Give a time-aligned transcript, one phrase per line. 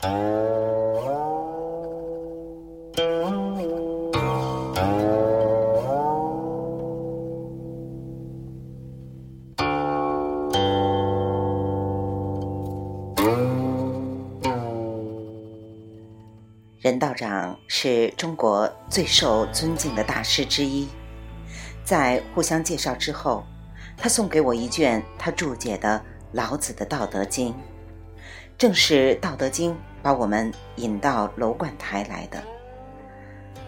[0.00, 0.10] 任
[16.98, 20.88] 道长是中国最受尊敬的大师之一。
[21.84, 23.42] 在互相介绍之后，
[23.96, 26.00] 他送给我一卷他注解的
[26.32, 27.52] 老子的《道德经》。
[28.58, 29.72] 正是《道德经》
[30.02, 32.42] 把我们引到楼观台来的。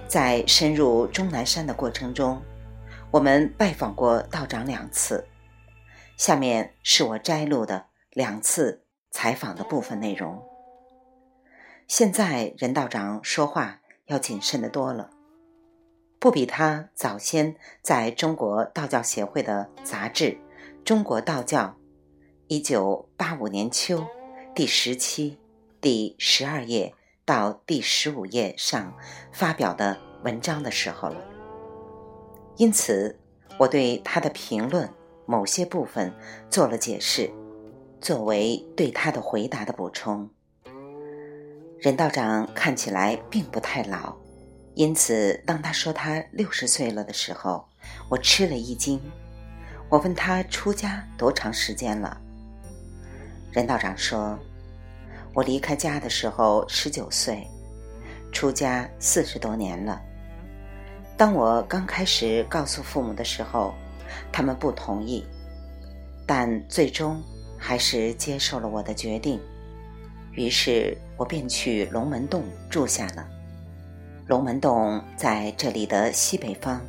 [0.09, 2.42] 在深入终南山的过程中，
[3.12, 5.24] 我们拜访过道长两次。
[6.16, 8.82] 下面是我摘录的两次
[9.12, 10.42] 采访的部分内容。
[11.87, 15.10] 现在任道长说话要谨慎的多了，
[16.18, 20.24] 不比他早先在中国道教协会的杂志
[20.84, 21.62] 《中国道教》
[22.48, 24.04] 一九八五年秋
[24.60, 25.38] 第十期
[25.80, 28.95] 第十二页到第十五页上
[29.32, 31.16] 发表的文章的时候了。
[32.59, 33.18] 因此，
[33.59, 34.87] 我对他的评论
[35.24, 36.12] 某些部分
[36.51, 37.32] 做了解释，
[38.02, 40.29] 作为对他的回答的补充。
[41.79, 44.15] 任道长看起来并不太老，
[44.74, 47.66] 因此当他说他六十岁了的时候，
[48.10, 49.01] 我吃了一惊。
[49.88, 52.20] 我问他出家多长时间了？
[53.51, 54.38] 任道长说
[55.32, 57.46] ：“我离开家的时候十九岁，
[58.32, 60.00] 出家四十多年了。
[61.16, 63.74] 当我刚开始告诉父母的时候，
[64.32, 65.25] 他们不同意，
[66.26, 67.22] 但最终
[67.56, 69.41] 还是接受了我的决定。”
[70.34, 73.28] 于是我便去龙门洞住下了。
[74.26, 76.81] 龙门洞在这里的西北方，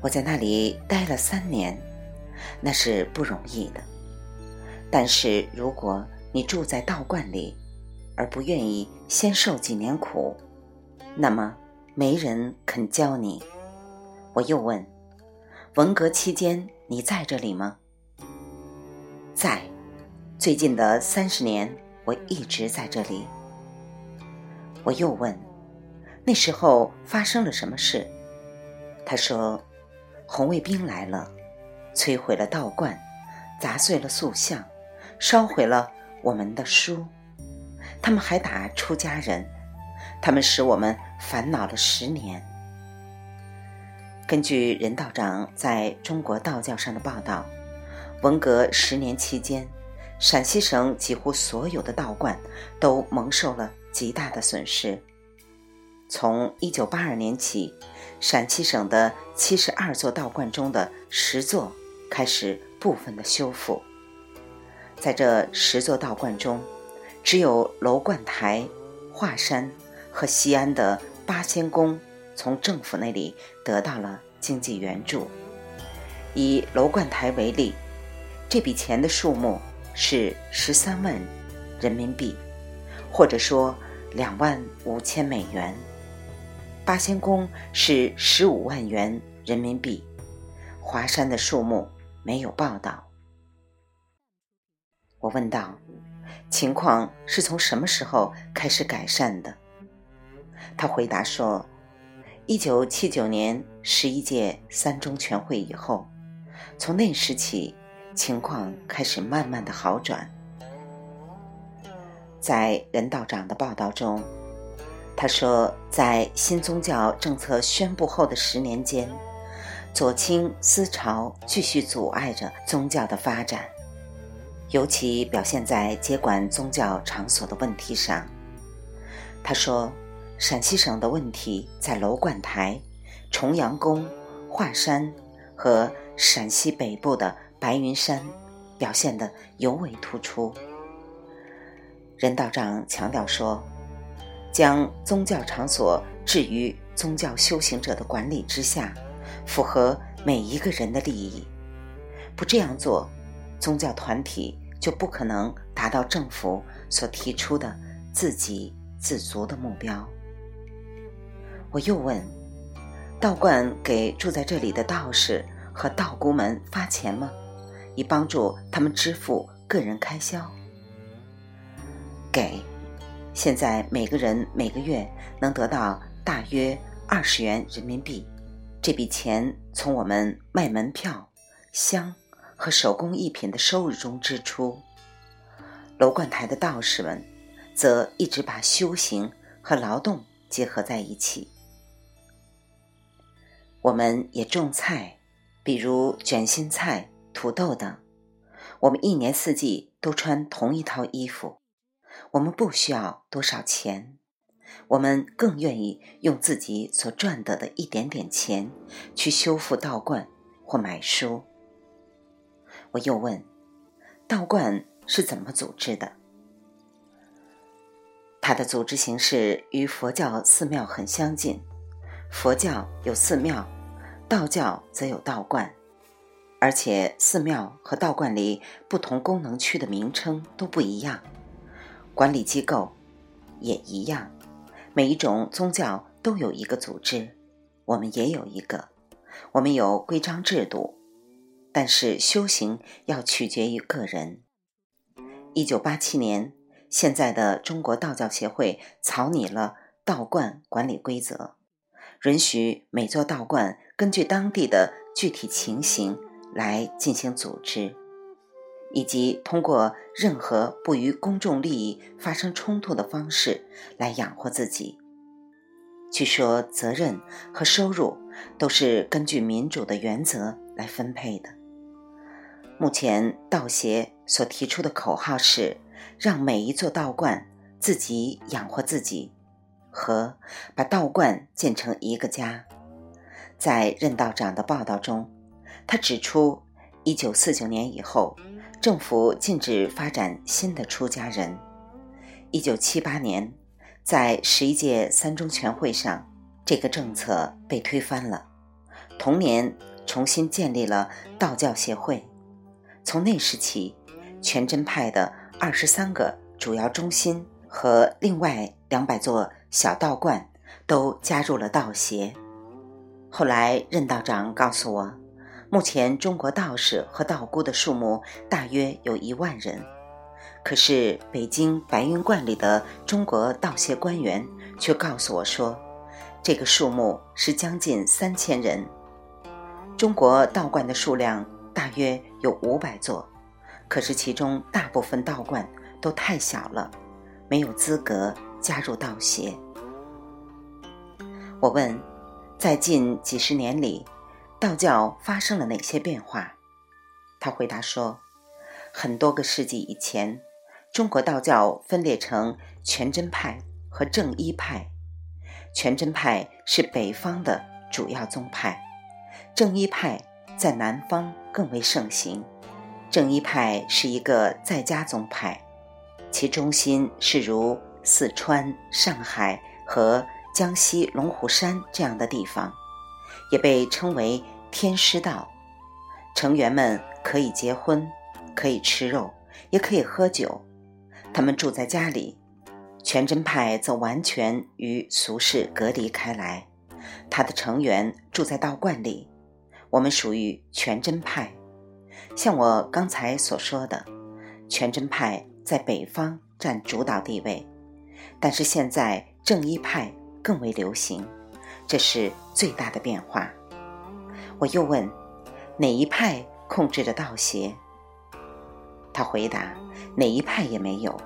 [0.00, 1.76] 我在那里待了三年，
[2.60, 3.80] 那是不容易的。
[4.90, 6.04] 但是如果
[6.36, 7.56] 你住在道观里，
[8.14, 10.36] 而不愿意先受几年苦，
[11.14, 11.56] 那么
[11.94, 13.42] 没人肯教你。
[14.34, 14.86] 我又问：
[15.76, 17.78] 文革期间你在这里吗？
[19.34, 19.62] 在，
[20.38, 21.74] 最近的三十年。
[22.04, 23.26] 我一直在这里。
[24.84, 25.36] 我又问
[26.22, 28.06] ：“那时候发生了什么事？”
[29.06, 29.58] 他说
[30.28, 31.32] ：“红卫兵来了，
[31.94, 32.94] 摧毁了道观，
[33.58, 34.62] 砸碎了塑像，
[35.18, 35.90] 烧毁了
[36.26, 37.06] 我们的书。
[38.02, 39.48] 他们还打出家人，
[40.20, 42.44] 他们使我们烦恼了十年。”
[44.26, 47.46] 根据任道长在中国道教上的报道，
[48.22, 49.64] 文革十年期间。
[50.18, 52.36] 陕西省几乎所有的道观
[52.80, 55.00] 都蒙受了极大的损失。
[56.08, 57.74] 从1982年起，
[58.18, 61.70] 陕西省的72座道观中的十座
[62.10, 63.82] 开始部分的修复。
[65.00, 66.60] 在这十座道观中，
[67.22, 68.66] 只有楼观台、
[69.12, 69.70] 华山
[70.10, 71.98] 和西安的八仙宫
[72.34, 75.28] 从政府那里得到了经济援助。
[76.34, 77.72] 以楼观台为例，
[78.48, 79.58] 这笔钱的数目。
[79.98, 81.18] 是十三万
[81.80, 82.36] 人民币，
[83.10, 83.74] 或者说
[84.12, 85.74] 两万五千美元。
[86.84, 90.04] 八仙宫是十五万元人民币，
[90.82, 91.88] 华山的数目
[92.22, 93.05] 没有报道。
[95.26, 95.74] 我问道
[96.48, 99.52] ：“情况是从什么时候开始改善的？”
[100.78, 101.66] 他回答说
[102.46, 106.06] ：“一九七九年十一届三中全会以后，
[106.78, 107.74] 从那时起。”
[108.14, 110.26] 情况开始慢慢的好转。
[112.40, 114.22] 在任道长的报道中，
[115.14, 119.06] 他说，在新宗教政策宣布后的十年间，
[119.92, 123.66] 左倾思潮继续阻碍着宗教的发展，
[124.70, 128.26] 尤其表现在接管宗教场所的问题上。
[129.42, 129.92] 他说，
[130.38, 132.80] 陕西省的问题在楼观台、
[133.30, 134.06] 重阳宫、
[134.48, 135.12] 华山
[135.54, 137.36] 和陕西北部的。
[137.58, 138.22] 白云山
[138.78, 140.52] 表现得尤为突出。
[142.18, 143.64] 任道长强调说
[144.52, 148.92] ：“将宗教场所置于宗教修行者的管理之下，
[149.46, 151.46] 符合每一个人的利益。
[152.36, 153.08] 不这样做，
[153.58, 157.76] 宗教团体就不可能达到政府所提出的
[158.12, 160.06] 自给自足的目标。”
[161.70, 162.22] 我又问
[163.20, 167.30] ：“道观给住在这里的道士和道姑们发钱吗？”
[167.96, 170.46] 以帮助他们支付个人开销。
[172.30, 172.60] 给，
[173.32, 175.10] 现在每个人每个月
[175.40, 178.28] 能得到大约二十元人民币。
[178.82, 181.26] 这笔钱从我们卖门票、
[181.72, 182.14] 香
[182.56, 184.82] 和手工艺品的收入中支出。
[185.98, 187.24] 楼观台的道士们
[187.74, 189.30] 则一直把修行
[189.62, 191.48] 和劳动结合在一起。
[193.82, 195.18] 我们也种菜，
[195.62, 197.96] 比如卷心菜、土豆等。
[198.80, 201.58] 我们一年四季都穿同一套衣服，
[202.32, 204.18] 我们不需要多少钱，
[204.88, 208.70] 我们更愿意用自己所赚得的一点点钱
[209.14, 210.28] 去修复道观
[210.64, 211.44] 或买书。
[212.96, 213.42] 我又问：
[214.26, 216.12] 道观是怎么组织的？
[218.40, 221.60] 它的组织形式与佛教寺庙很相近，
[222.30, 223.66] 佛教有寺庙，
[224.26, 225.70] 道教则有道观。
[226.58, 231.20] 而且寺庙和道观里不同功能区的名称都不一样，
[232.14, 232.90] 管理机构
[233.60, 234.30] 也一样。
[234.94, 237.36] 每一种宗教都有一个组织，
[237.84, 238.88] 我们也有一个。
[239.52, 240.96] 我们有规章制度，
[241.76, 244.40] 但是修行要取决于个人。
[245.52, 246.54] 一九八七年，
[246.88, 251.56] 现在的中国道教协会草拟了道观管理规则，
[252.24, 256.18] 允许每座道观根据当地的具体情形。
[256.54, 257.94] 来进行组织，
[258.94, 263.66] 以及通过任何不与公众利益发生冲突的方式
[263.98, 264.96] 来养活自己。
[266.10, 267.20] 据说责任
[267.52, 268.16] 和收入
[268.56, 271.50] 都是根据民主的原则来分配的。
[272.78, 275.78] 目前道协所提出的口号是
[276.20, 277.46] “让每一座道观
[277.80, 279.32] 自己养活自己”
[279.90, 280.36] 和
[280.76, 282.66] “把道观建成一个家”。
[283.56, 285.30] 在任道长的报道中。
[285.86, 286.60] 他指出，
[287.04, 288.36] 一九四九年以后，
[288.80, 291.56] 政府禁止发展新的出家人。
[292.50, 293.52] 一九七八年，
[294.02, 296.28] 在十一届三中全会上，
[296.64, 298.46] 这个政策被推翻了。
[299.18, 301.08] 同年，重新建立了
[301.38, 302.26] 道教协会。
[303.06, 303.94] 从那时起，
[304.42, 310.44] 全真派的二十三个主要中心和另外两百座小道观
[310.88, 312.34] 都加入了道协。
[313.30, 315.14] 后来，任道长告诉我。
[315.70, 318.20] 目前，中国道士和道姑的数目
[318.50, 319.80] 大约有一万人，
[320.64, 324.44] 可是北京白云观里的中国道协官员
[324.80, 325.78] 却告诉我说，
[326.42, 328.84] 这个数目是将近三千人。
[329.96, 333.28] 中国道观的数量大约有五百座，
[333.86, 335.68] 可是其中大部分道观
[336.00, 336.90] 都太小了，
[337.50, 339.54] 没有资格加入道协。
[341.60, 342.00] 我问，
[342.58, 344.06] 在近几十年里。
[344.58, 346.54] 道教发生了哪些变化？
[347.38, 348.18] 他回答说
[348.90, 350.40] ：“很多个世纪以前，
[350.94, 353.58] 中国道教分裂成全真派
[353.90, 354.88] 和正一派。
[355.74, 357.62] 全真派是北方的
[357.92, 358.82] 主要宗派，
[359.54, 360.18] 正一派
[360.56, 362.44] 在南方更为盛行。
[363.10, 365.60] 正一派是一个在家宗派，
[366.30, 370.24] 其中心是如四川、上海和
[370.54, 372.72] 江西龙虎山这样的地方。”
[373.52, 374.42] 也被称为
[374.72, 375.48] 天师道，
[376.34, 378.04] 成员们可以结婚，
[378.56, 379.32] 可以吃肉，
[379.70, 380.64] 也可以喝酒。
[381.32, 382.36] 他们住在家里，
[383.04, 386.66] 全真派则完全与俗世隔离开来。
[387.30, 389.28] 他的成员住在道观里。
[389.96, 391.50] 我们属于全真派。
[392.34, 394.04] 像我刚才所说的，
[394.68, 397.66] 全真派在北方占主导地位，
[398.38, 400.12] 但是现在正一派
[400.42, 401.26] 更为流行。
[401.86, 403.50] 这是最大的变化。
[404.58, 405.10] 我又问，
[405.78, 407.72] 哪一派控制着道协？
[409.14, 409.72] 他回答，
[410.14, 411.18] 哪一派也没有，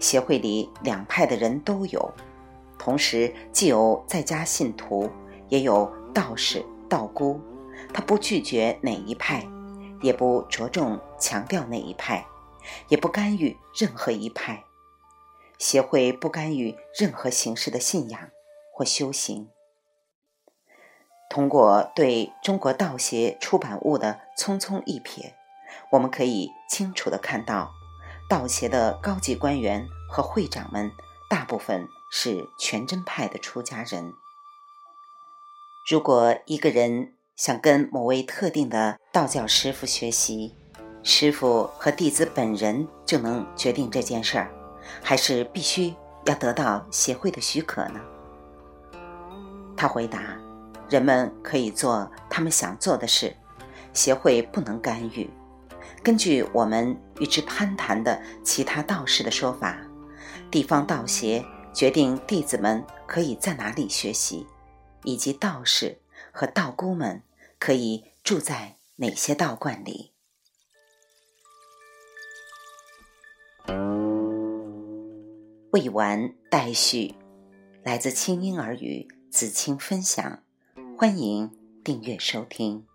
[0.00, 2.12] 协会里两派的人都有，
[2.76, 5.08] 同时既有在家信徒，
[5.48, 7.40] 也有道士、道姑。
[7.92, 9.46] 他不拒绝哪一派，
[10.00, 12.26] 也不着重强调哪一派，
[12.88, 14.64] 也不干预任何一派。
[15.58, 18.30] 协会不干预任何形式的信仰
[18.72, 19.50] 或修行。
[21.28, 25.32] 通过对中国道协出版物的匆匆一瞥，
[25.92, 27.72] 我们可以清楚地看到，
[28.28, 30.90] 道协的高级官员和会长们
[31.28, 34.14] 大部分是全真派的出家人。
[35.88, 40.54] 如果一个人想跟某位特定的道教师傅学习，
[41.02, 44.50] 师傅和弟子本人就能决定这件事儿，
[45.02, 45.94] 还是必须
[46.26, 48.00] 要得到协会的许可呢？
[49.74, 50.36] 他回答。
[50.90, 53.34] 人们可以做他们想做的事，
[53.94, 55.30] 协会不能干预。
[56.02, 59.78] 根据我们与之攀谈的其他道士的说法，
[60.50, 61.42] 地方道协
[61.72, 64.46] 决定弟子们可以在哪里学习，
[65.04, 65.96] 以及道士
[66.32, 67.22] 和道姑们
[67.60, 70.12] 可以住在哪些道观里。
[75.70, 77.14] 未完待续，
[77.84, 80.42] 来自清音儿语子清分享，
[80.98, 81.48] 欢迎
[81.84, 82.89] 订阅收听。